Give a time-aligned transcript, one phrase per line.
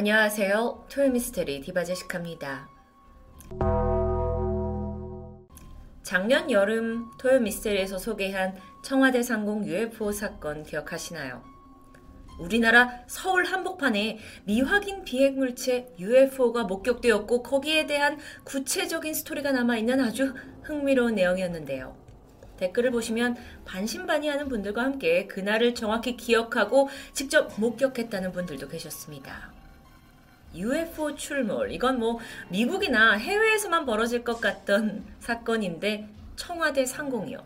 [0.00, 0.86] 안녕하세요.
[0.88, 2.70] 토요미스테리 디바제시카입니다.
[6.02, 11.44] 작년 여름 토요미스테리에서 소개한 청와대 상공 UFO 사건 기억하시나요?
[12.38, 20.32] 우리나라 서울 한복판에 미확인 비행물체 UFO가 목격되었고 거기에 대한 구체적인 스토리가 남아있는 아주
[20.62, 21.94] 흥미로운 내용이었는데요.
[22.56, 23.36] 댓글을 보시면
[23.66, 29.59] 반신반의하는 분들과 함께 그날을 정확히 기억하고 직접 목격했다는 분들도 계셨습니다.
[30.54, 31.72] UFO 출몰.
[31.72, 32.18] 이건 뭐
[32.48, 37.38] 미국이나 해외에서만 벌어질 것 같던 사건인데 청와대 상공이요.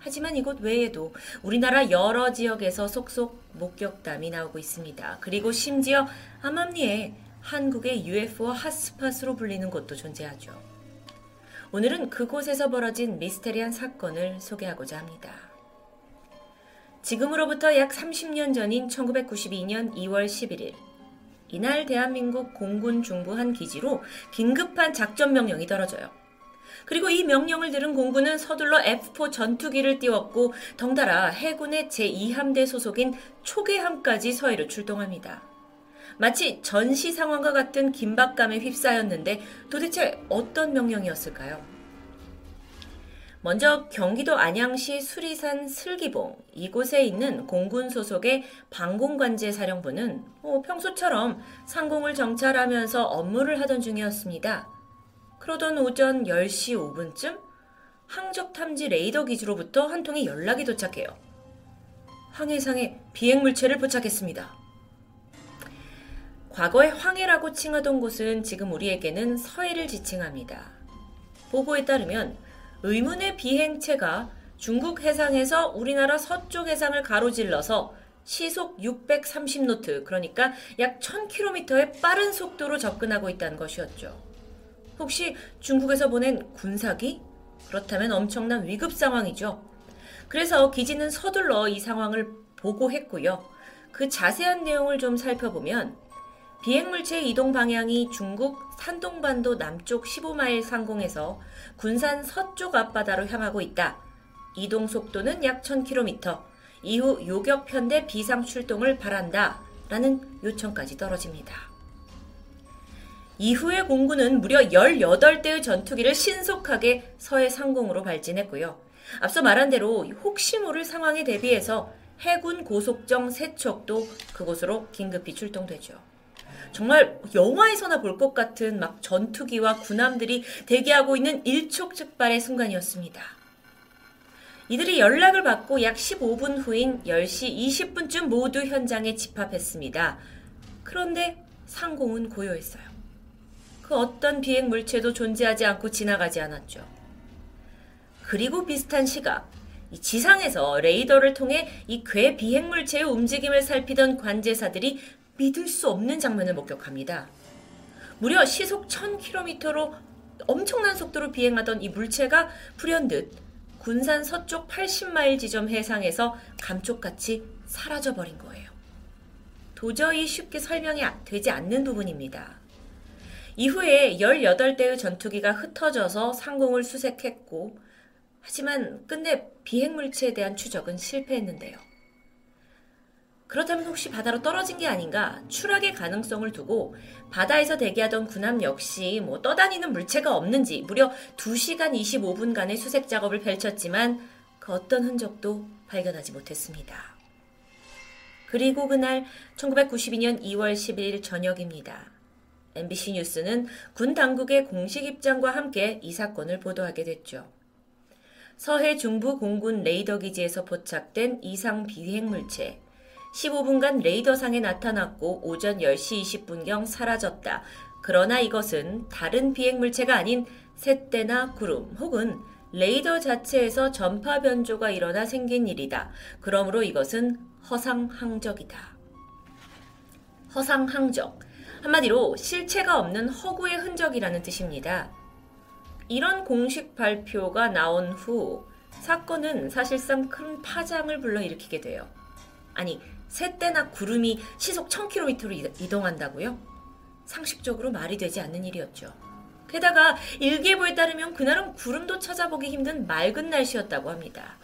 [0.00, 1.12] 하지만 이곳 외에도
[1.42, 5.18] 우리나라 여러 지역에서 속속 목격담이 나오고 있습니다.
[5.20, 6.06] 그리고 심지어
[6.42, 10.52] 암암리에 한국의 UFO 핫스팟으로 불리는 곳도 존재하죠.
[11.72, 15.34] 오늘은 그곳에서 벌어진 미스테리한 사건을 소개하고자 합니다.
[17.02, 20.87] 지금으로부터 약 30년 전인 1992년 2월 11일
[21.48, 24.02] 이날 대한민국 공군 중부 한 기지로
[24.32, 26.10] 긴급한 작전 명령이 떨어져요.
[26.84, 34.66] 그리고 이 명령을 들은 공군은 서둘러 F4 전투기를 띄웠고 덩달아 해군의 제2함대 소속인 초계함까지 서해로
[34.68, 35.42] 출동합니다.
[36.18, 41.77] 마치 전시 상황과 같은 긴박감에 휩싸였는데 도대체 어떤 명령이었을까요?
[43.40, 53.04] 먼저 경기도 안양시 수리산 슬기봉 이곳에 있는 공군 소속의 방공관제 사령부는 뭐 평소처럼 상공을 정찰하면서
[53.04, 54.68] 업무를 하던 중이었습니다.
[55.38, 57.38] 그러던 오전 10시 5분쯤
[58.08, 61.06] 항적 탐지 레이더 기지로부터 한 통의 연락이 도착해요.
[62.32, 64.58] 황해상에 비행 물체를 포착했습니다.
[66.50, 70.72] 과거에 황해라고 칭하던 곳은 지금 우리에게는 서해를 지칭합니다.
[71.52, 72.47] 보고에 따르면
[72.82, 82.76] 의문의 비행체가 중국 해상에서 우리나라 서쪽 해상을 가로질러서 시속 630노트, 그러니까 약 1000km의 빠른 속도로
[82.78, 84.14] 접근하고 있다는 것이었죠.
[84.98, 87.22] 혹시 중국에서 보낸 군사기?
[87.68, 89.62] 그렇다면 엄청난 위급 상황이죠.
[90.28, 93.44] 그래서 기지는 서둘러 이 상황을 보고했고요.
[93.92, 95.96] 그 자세한 내용을 좀 살펴보면
[96.68, 101.40] 비행물체 이동 방향이 중국 산동반도 남쪽 15마일 상공에서
[101.78, 103.96] 군산 서쪽 앞바다로 향하고 있다.
[104.54, 106.42] 이동 속도는 약 1000km.
[106.82, 109.62] 이후 요격 편대 비상 출동을 바란다.
[109.88, 111.54] 라는 요청까지 떨어집니다.
[113.38, 118.78] 이후에 공군은 무려 18대의 전투기를 신속하게 서해 상공으로 발진했고요.
[119.22, 121.90] 앞서 말한 대로 혹시 모를 상황에 대비해서
[122.20, 126.17] 해군 고속정 세척도 그곳으로 긴급히 출동되죠.
[126.72, 133.22] 정말 영화에서나 볼 것 같은 막 전투기와 군함들이 대기하고 있는 일촉즉발의 순간이었습니다.
[134.70, 140.18] 이들이 연락을 받고 약 15분 후인 10시 20분쯤 모두 현장에 집합했습니다.
[140.84, 142.82] 그런데 상공은 고요했어요.
[143.82, 146.86] 그 어떤 비행 물체도 존재하지 않고 지나가지 않았죠.
[148.22, 149.50] 그리고 비슷한 시각,
[149.98, 154.98] 지상에서 레이더를 통해 이 괴 비행 물체의 움직임을 살피던 관제사들이
[155.38, 157.28] 믿을 수 없는 장면을 목격합니다.
[158.18, 159.94] 무려 시속 1000km로
[160.46, 163.32] 엄청난 속도로 비행하던 이 물체가 불현듯
[163.78, 168.68] 군산 서쪽 80마일 지점 해상에서 감쪽같이 사라져버린 거예요.
[169.74, 172.58] 도저히 쉽게 설명이 되지 않는 부분입니다.
[173.56, 177.78] 이후에 18대의 전투기가 흩어져서 상공을 수색했고,
[178.40, 181.87] 하지만 끝내 비행물체에 대한 추적은 실패했는데요.
[183.48, 186.94] 그렇다면 혹시 바다로 떨어진 게 아닌가 추락의 가능성을 두고
[187.30, 194.20] 바다에서 대기하던 군함 역시 뭐 떠다니는 물체가 없는지 무려 2시간 25분간의 수색 작업을 펼쳤지만
[194.58, 197.16] 그 어떤 흔적도 발견하지 못했습니다.
[198.46, 199.24] 그리고 그날
[199.56, 202.10] 1992년 2월 11일 저녁입니다.
[202.74, 207.50] MBC 뉴스는 군 당국의 공식 입장과 함께 이 사건을 보도하게 됐죠.
[208.58, 212.78] 서해 중부 공군 레이더 기지에서 포착된 이상 비행 물체
[213.38, 217.62] 15분간 레이더상에 나타났고 오전 10시 20분경 사라졌다.
[218.02, 222.40] 그러나 이것은 다른 비행 물체가 아닌 새떼나 구름 혹은
[222.72, 226.10] 레이더 자체에서 전파 변조가 일어나 생긴 일이다.
[226.40, 227.38] 그러므로 이것은
[227.70, 228.78] 허상항적이다.
[230.54, 231.38] 허상항적.
[231.82, 235.12] 한마디로 실체가 없는 허구의 흔적이라는 뜻입니다.
[236.08, 242.08] 이런 공식 발표가 나온 후 사건은 사실상 큰 파장을 불러일으키게 돼요.
[242.74, 246.58] 아니, 새떼나 구름이 시속 1000km로 이동한다고요?
[247.26, 249.12] 상식적으로 말이 되지 않는 일이었죠.
[249.68, 254.56] 게다가 일기예보에 따르면 그날은 구름도 찾아보기 힘든 맑은 날씨였다고 합니다.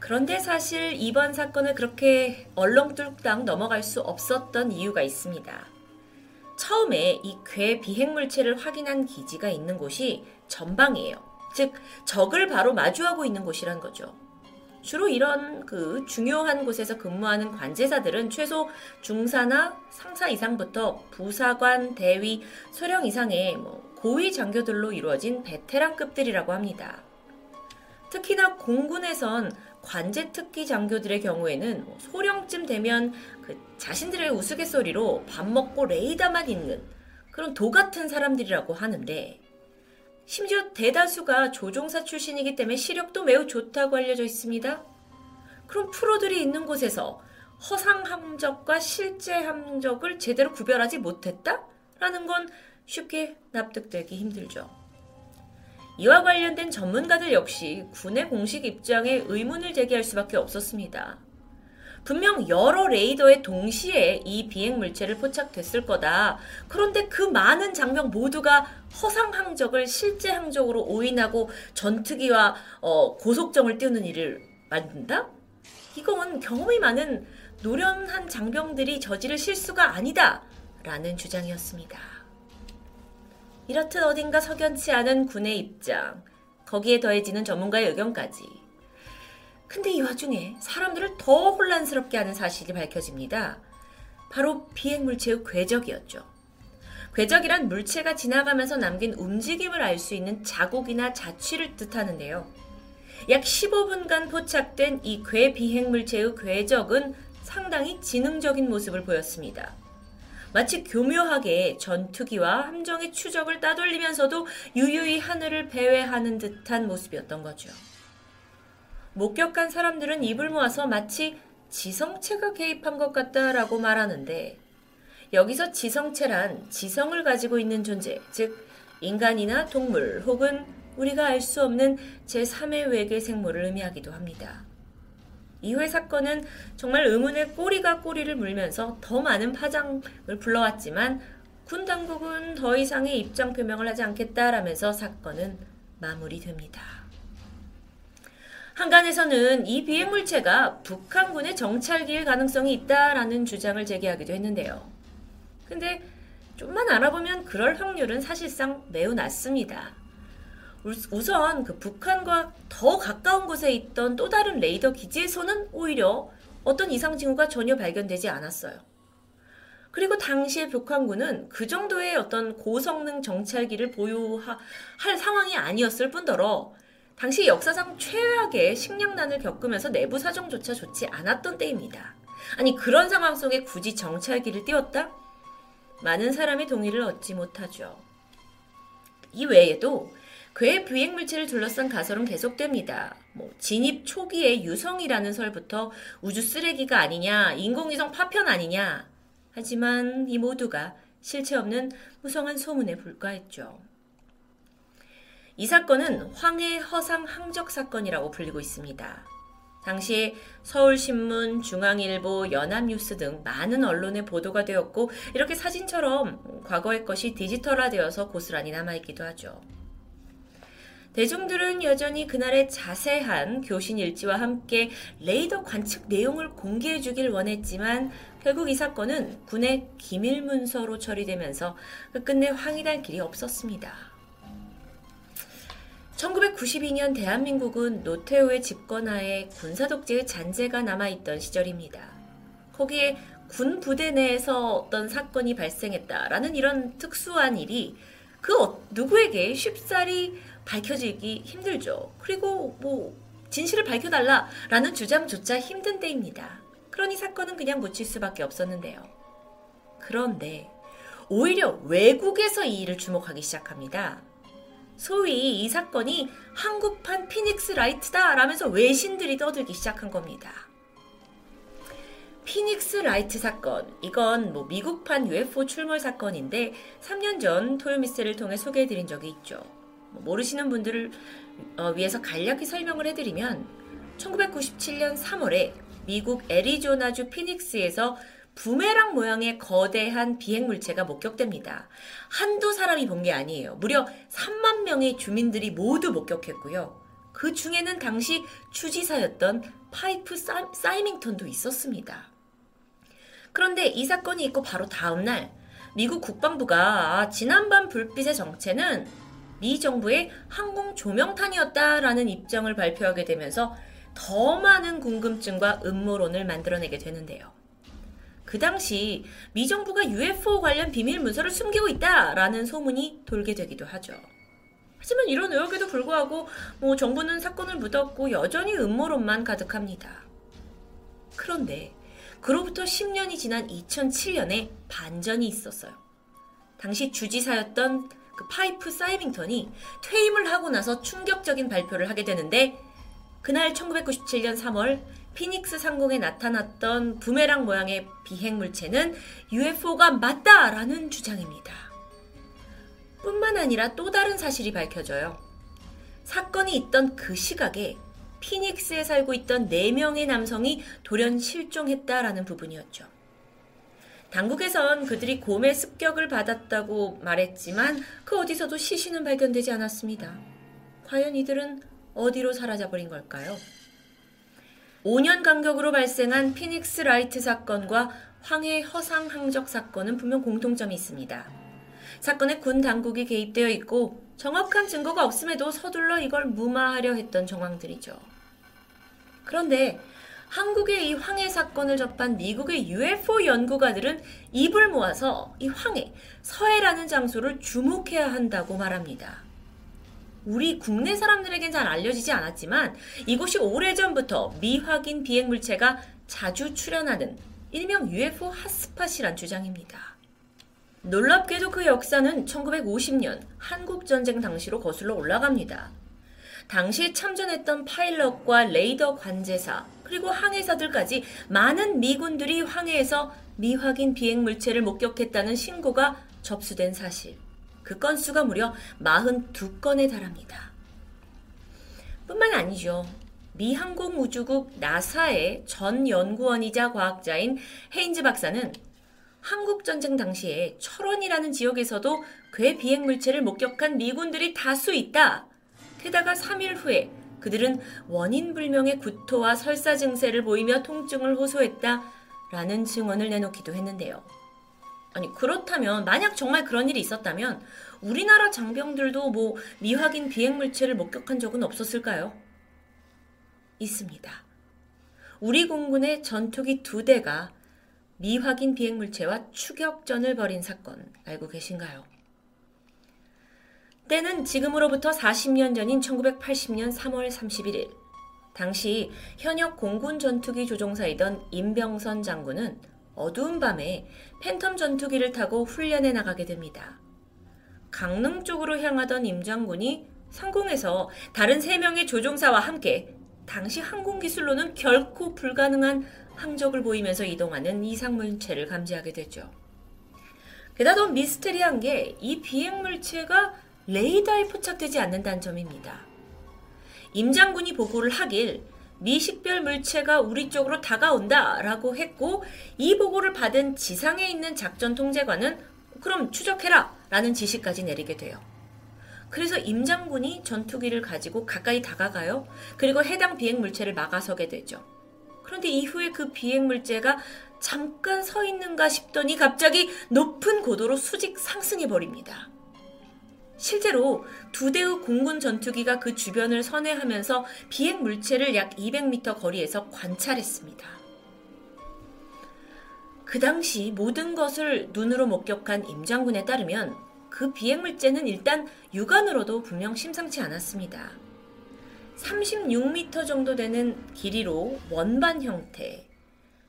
[0.00, 5.66] 그런데 사실 이번 사건을 그렇게 얼렁뚱땅 넘어갈 수 없었던 이유가 있습니다.
[6.58, 11.16] 처음에 이 괴 비행 물체를 확인한 기지가 있는 곳이 전방이에요.
[11.54, 11.72] 즉,
[12.04, 14.14] 적을 바로 마주하고 있는 곳이란 거죠.
[14.84, 18.68] 주로 이런 그 중요한 곳에서 근무하는 관제사들은 최소
[19.00, 27.02] 중사나 상사 이상부터 부사관, 대위, 소령 이상의 뭐 고위 장교들로 이루어진 베테랑급들이라고 합니다.
[28.10, 36.50] 특히나 공군에선 관제 특기 장교들의 경우에는 뭐 소령쯤 되면 그 자신들의 우스갯소리로 밥 먹고 레이더만
[36.50, 36.82] 있는
[37.30, 39.40] 그런 도 같은 사람들이라고 하는데
[40.26, 44.82] 심지어 대다수가 조종사 출신이기 때문에 시력도 매우 좋다고 알려져 있습니다.
[45.66, 47.20] 그럼 프로들이 있는 곳에서
[47.70, 51.64] 허상 함적과 실제 함적을 제대로 구별하지 못했다?
[51.98, 52.48] 라는 건
[52.86, 54.68] 쉽게 납득되기 힘들죠.
[55.98, 61.18] 이와 관련된 전문가들 역시 군의 공식 입장에 의문을 제기할 수밖에 없었습니다.
[62.04, 66.38] 분명 여러 레이더에 동시에 이 비행 물체를 포착됐을 거다.
[66.68, 68.66] 그런데 그 많은 장병 모두가
[69.02, 75.28] 허상 항적을 실제 항적으로 오인하고 전투기와 어, 고속정을 띄우는 일을 만든다?
[75.96, 77.26] 이건 경험이 많은
[77.62, 80.42] 노련한 장병들이 저지를 실수가 아니다.
[80.82, 81.98] 라는 주장이었습니다.
[83.68, 86.22] 이렇듯 어딘가 석연치 않은 군의 입장,
[86.66, 88.63] 거기에 더해지는 전문가의 의견까지.
[89.74, 93.58] 근데 이 와중에 사람들을 더 혼란스럽게 하는 사실이 밝혀집니다.
[94.30, 96.24] 바로 비행물체의 궤적이었죠.
[97.16, 102.46] 궤적이란 물체가 지나가면서 남긴 움직임을 알 수 있는 자국이나 자취를 뜻하는데요.
[103.30, 109.74] 약 15분간 포착된 이 궤 비행 물체의 궤적은 상당히 지능적인 모습을 보였습니다.
[110.52, 117.70] 마치 교묘하게 전투기와 함정의 추적을 따돌리면서도 유유히 하늘을 배회하는 듯한 모습이었던 거죠.
[119.14, 121.36] 목격한 사람들은 입을 모아서 마치
[121.70, 124.58] 지성체가 개입한 것 같다라고 말하는데
[125.32, 128.68] 여기서 지성체란 지성을 가지고 있는 존재, 즉
[129.00, 130.64] 인간이나 동물 혹은
[130.96, 131.96] 우리가 알 수 없는
[132.26, 134.64] 제3의 외계 생물을 의미하기도 합니다.
[135.62, 136.44] 이후의 사건은
[136.76, 140.02] 정말 의문의 꼬리가 꼬리를 물면서 더 많은 파장을
[140.40, 141.20] 불러왔지만
[141.64, 145.58] 군 당국은 더 이상의 입장 표명을 하지 않겠다라면서 사건은
[146.00, 147.03] 마무리됩니다.
[148.74, 154.90] 한간에서는 이 비행물체가 북한군의 정찰기일 가능성이 있다라는 주장을 제기하기도 했는데요.
[155.68, 156.02] 근데
[156.56, 159.92] 좀만 알아보면 그럴 확률은 사실상 매우 낮습니다.
[161.10, 166.30] 우선 그 북한과 더 가까운 곳에 있던 또 다른 레이더 기지에서는 오히려
[166.62, 168.78] 어떤 이상 징후가 전혀 발견되지 않았어요.
[169.90, 176.74] 그리고 당시의 북한군은 그 정도의 어떤 고성능 정찰기를 보유할 상황이 아니었을 뿐더러
[177.16, 182.14] 당시 역사상 최악의 식량난을 겪으면서 내부 사정조차 좋지 않았던 때입니다.
[182.58, 185.10] 아니 그런 상황 속에 굳이 정찰기를 띄웠다?
[186.02, 187.98] 많은 사람의 동의를 얻지 못하죠.
[189.32, 190.12] 이 외에도
[190.54, 193.16] 괴 비행 물체를 둘러싼 가설은 계속됩니다.
[193.32, 195.90] 뭐 진입 초기의 유성이라는 설부터
[196.20, 199.08] 우주 쓰레기가 아니냐, 인공위성 파편 아니냐.
[199.52, 201.90] 하지만 이 모두가 실체 없는
[202.22, 203.80] 무성한 소문에 불과했죠.
[205.56, 209.24] 이 사건은 황해 허상 항적 사건이라고 불리고 있습니다.
[209.84, 210.34] 당시
[210.64, 219.22] 서울신문, 중앙일보, 연합뉴스 등 많은 언론에 보도가 되었고 이렇게 사진처럼 과거의 것이 디지털화되어서 고스란히 남아있기도
[219.24, 219.60] 하죠.
[221.12, 224.90] 대중들은 여전히 그날의 자세한 교신 일지와 함께
[225.20, 228.10] 레이더 관측 내용을 공개해 주길 원했지만
[228.42, 231.76] 결국 이 사건은 군의 기밀 문서로 처리되면서
[232.24, 234.13] 끝내 황이달 길이 없었습니다.
[236.24, 242.00] 1992년 대한민국은 노태우의 집권하에 군사독재의 잔재가 남아있던 시절입니다.
[242.72, 247.96] 거기에 군 부대 내에서 어떤 사건이 발생했다라는 이런 특수한 일이
[248.40, 252.14] 그 어, 누구에게 쉽사리 밝혀지기 힘들죠.
[252.18, 253.14] 그리고 뭐
[253.50, 256.60] 진실을 밝혀달라라는 주장조차 힘든 때입니다.
[256.90, 259.02] 그러니 사건은 그냥 묻힐 수밖에 없었는데요.
[260.00, 260.68] 그런데
[261.28, 264.33] 오히려 외국에서 이 일을 주목하기 시작합니다.
[264.96, 270.52] 소위 이 사건이 한국판 피닉스 라이트다 라면서 외신들이 떠들기 시작한 겁니다.
[272.44, 273.92] 피닉스 라이트 사건.
[274.02, 279.62] 이건 뭐 미국판 UFO 출몰 사건인데 3년 전 토요미스를 통해 소개해드린 적이 있죠.
[280.10, 281.10] 뭐 모르시는 분들을
[281.78, 283.66] 어, 위해서 간략히 설명을 해드리면
[284.18, 285.72] 1997년 3월에
[286.06, 288.16] 미국 애리조나주 피닉스에서
[288.54, 291.88] 부메랑 모양의 거대한 비행 물체가 목격됩니다.
[292.30, 293.76] 한두 사람이 본 게 아니에요.
[293.76, 297.02] 무려 3만 명의 주민들이 모두 목격했고요.
[297.32, 302.26] 그 중에는 당시 추지사였던 파이프 사, 이밍턴도 있었습니다.
[303.52, 305.50] 그런데 이 사건이 있고 바로 다음날
[305.96, 309.06] 미국 국방부가 아, 지난밤 불빛의 정체는
[309.60, 313.74] 미 정부의 항공 조명탄이었다라는 입장을 발표하게 되면서
[314.14, 317.52] 더 많은 궁금증과 음모론을 만들어내게 되는데요.
[318.44, 324.14] 그 당시 미 정부가 UFO 관련 비밀 문서를 숨기고 있다라는 소문이 돌게 되기도 하죠.
[324.98, 326.48] 하지만 이런 의혹에도 불구하고
[326.80, 330.22] 뭐 정부는 사건을 묻었고 여전히 음모론만 가득합니다.
[331.36, 331.94] 그런데
[332.40, 335.92] 그로부터 10년이 지난 2007년에 반전이 있었어요.
[336.78, 339.70] 당시 주지사였던 그 파이프 사이빙턴이
[340.02, 342.76] 퇴임을 하고 나서 충격적인 발표를 하게 되는데
[343.42, 345.02] 그날 1997년 3월
[345.34, 349.14] 피닉스 상공에 나타났던 부메랑 모양의 비행 물체는
[349.52, 351.72] UFO가 맞다라는 주장입니다.
[353.20, 355.38] 뿐만 아니라 또 다른 사실이 밝혀져요.
[356.24, 357.96] 사건이 있던 그 시각에
[358.40, 363.06] 피닉스에 살고 있던 4명의 남성이 돌연 실종했다라는 부분이었죠.
[364.30, 370.36] 당국에선 그들이 곰의 습격을 받았다고 말했지만 그 어디서도 시신은 발견되지 않았습니다.
[371.06, 371.82] 과연 이들은
[372.14, 373.56] 어디로 사라져버린 걸까요?
[375.04, 381.44] 5년 간격으로 발생한 피닉스 라이트 사건과 황해 허상 항적 사건은 분명 공통점이 있습니다.
[382.20, 388.18] 사건에 군 당국이 개입되어 있고 정확한 증거가 없음에도 서둘러 이걸 무마하려 했던 정황들이죠.
[389.44, 390.00] 그런데
[390.48, 398.32] 한국의 이 황해 사건을 접한 미국의 UFO 연구가들은 입을 모아서 이 황해, 서해라는 장소를 주목해야
[398.32, 399.42] 한다고 말합니다.
[400.46, 402.94] 우리 국내 사람들에겐 잘 알려지지 않았지만
[403.26, 407.36] 이곳이 오래전부터 미확인 비행 물체가 자주 출현하는
[407.70, 410.14] 일명 UFO 핫스팟이란 주장입니다.
[411.02, 415.90] 놀랍게도 그 역사는 1950년 한국전쟁 당시로 거슬러 올라갑니다.
[416.66, 426.16] 당시 참전했던 파일럿과 레이더 관제사, 그리고 항해사들까지 많은 미군들이 황해에서 미확인 비행 물체를 목격했다는 신고가
[426.42, 427.36] 접수된 사실.
[427.84, 430.72] 그 건수가 무려 42건에 달합니다.
[432.26, 433.06] 뿐만 아니죠.
[433.52, 437.58] 미 항공우주국 나사의 전 연구원이자 과학자인
[437.94, 438.72] 헤인즈 박사는
[439.40, 442.24] 한국전쟁 당시에 철원이라는 지역에서도
[442.54, 445.46] 괴 비행 물체를 목격한 미군들이 다수 있다.
[446.02, 447.10] 게다가 3일 후에
[447.40, 452.02] 그들은 원인 불명의 구토와 설사 증세를 보이며 통증을 호소했다.
[452.52, 454.24] 라는 증언을 내놓기도 했는데요.
[455.14, 457.62] 아니, 그렇다면, 만약 정말 그런 일이 있었다면,
[458.02, 462.36] 우리나라 장병들도 뭐 미확인 비행 물체를 목격한 적은 없었을까요?
[463.78, 464.30] 있습니다.
[465.40, 467.52] 우리 공군의 전투기 두 대가
[468.16, 472.04] 미확인 비행 물체와 추격전을 벌인 사건 알고 계신가요?
[474.08, 477.90] 때는 지금으로부터 40년 전인 1980년 3월 31일.
[478.52, 484.06] 당시 현역 공군 전투기 조종사이던 임병선 장군은 어두운 밤에
[484.42, 486.98] 팬텀 전투기를 타고 훈련에 나가게 됩니다.
[487.90, 493.14] 강릉 쪽으로 향하던 임 장군이 상공에서 다른 3명의 조종사와 함께
[493.46, 496.04] 당시 항공 기술로는 결코 불가능한
[496.34, 499.50] 항적을 보이면서 이동하는 이상물체를 감지하게 되죠.
[500.76, 503.54] 게다가 더 미스테리한 게 이 비행물체가
[503.86, 506.00] 레이더에 포착되지 않는다는 점입니다.
[507.12, 508.64] 임 장군이 보고를 하길
[509.04, 512.42] 미식별 물체가 우리 쪽으로 다가온다 라고 했고
[512.78, 515.58] 이 보고를 받은 지상에 있는 작전 통제관은
[516.00, 518.40] 그럼 추적해라 라는 지시까지 내리게 돼요.
[519.28, 522.46] 그래서 임 장군이 전투기를 가지고 가까이 다가가요.
[522.78, 524.82] 그리고 해당 비행 물체를 막아서게 되죠.
[525.42, 527.18] 그런데 이후에 그 비행 물체가
[527.60, 532.48] 잠깐 서 있는가 싶더니 갑자기 높은 고도로 수직 상승해 버립니다.
[533.56, 540.88] 실제로 두 대의 공군 전투기가 그 주변을 선회하면서 비행 물체를 약 200m 거리에서 관찰했습니다.
[543.24, 546.94] 그 당시 모든 것을 눈으로 목격한 임 장군에 따르면
[547.30, 551.10] 그 비행 물체는 일단 육안으로도 분명 심상치 않았습니다.
[552.16, 556.06] 36m 정도 되는 길이로 원반 형태,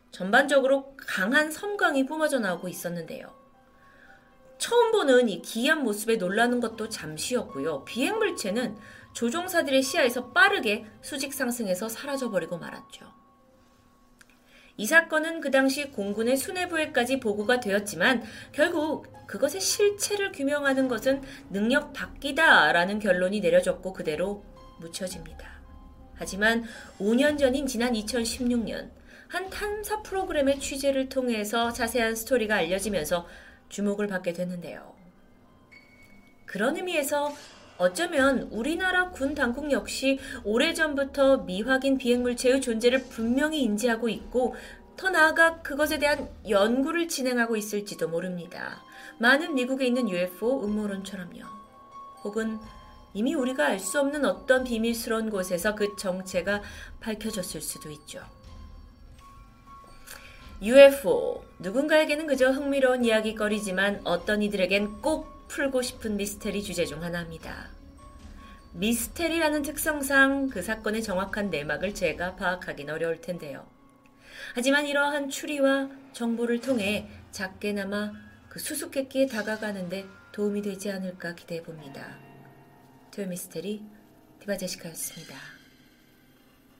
[0.09, 3.44] 전반적으로 강한 섬광이 뿜어져 나오고 있었는데요.
[4.57, 7.83] 처음 보는 이 기이한 모습에 놀라는 것도 잠시였고요.
[7.85, 8.77] 비행물체는
[9.13, 13.13] 조종사들의 시야에서 빠르게 수직 상승해서 사라져버리고 말았죠.
[14.77, 22.99] 이 사건은 그 당시 공군의 수뇌부에까지 보고가 되었지만 결국 그것의 실체를 규명하는 것은 능력 밖이다라는
[22.99, 24.43] 결론이 내려졌고 그대로
[24.81, 25.55] 묻혀집니다.
[26.15, 26.65] 하지만
[26.99, 28.91] 5년 전인 지난 2016년
[29.27, 33.25] 한 탐사 프로그램의 취재를 통해서 자세한 스토리가 알려지면서
[33.69, 34.93] 주목을 받게 됐는데요.
[36.45, 37.33] 그런 의미에서
[37.77, 44.55] 어쩌면 우리나라 군 당국 역시 오래전부터 미확인 비행물체의 존재를 분명히 인지하고 있고
[44.95, 48.81] 더 나아가 그것에 대한 연구를 진행하고 있을지도 모릅니다.
[49.19, 51.43] 많은 미국에 있는 UFO 음모론처럼요.
[52.23, 52.59] 혹은
[53.13, 56.61] 이미 우리가 알 수 없는 어떤 비밀스러운 곳에서 그 정체가
[57.01, 58.21] 밝혀졌을 수도 있죠.
[60.61, 61.43] UFO.
[61.59, 67.69] 누군가에게는 그저 흥미로운 이야기거리지만 어떤 이들에겐 꼭 풀고 싶은 미스테리 주제 중 하나입니다.
[68.73, 73.65] 미스테리라는 특성상 그 사건의 정확한 내막을 제가 파악하긴 어려울 텐데요.
[74.53, 78.11] 하지만 이러한 추리와 정보를 통해 작게나마
[78.49, 82.17] 그 수수께끼에 다가가는데 도움이 되지 않을까 기대해 봅니다.
[83.11, 83.81] 토요미스테리
[84.39, 85.54] 디바제시카였습니다.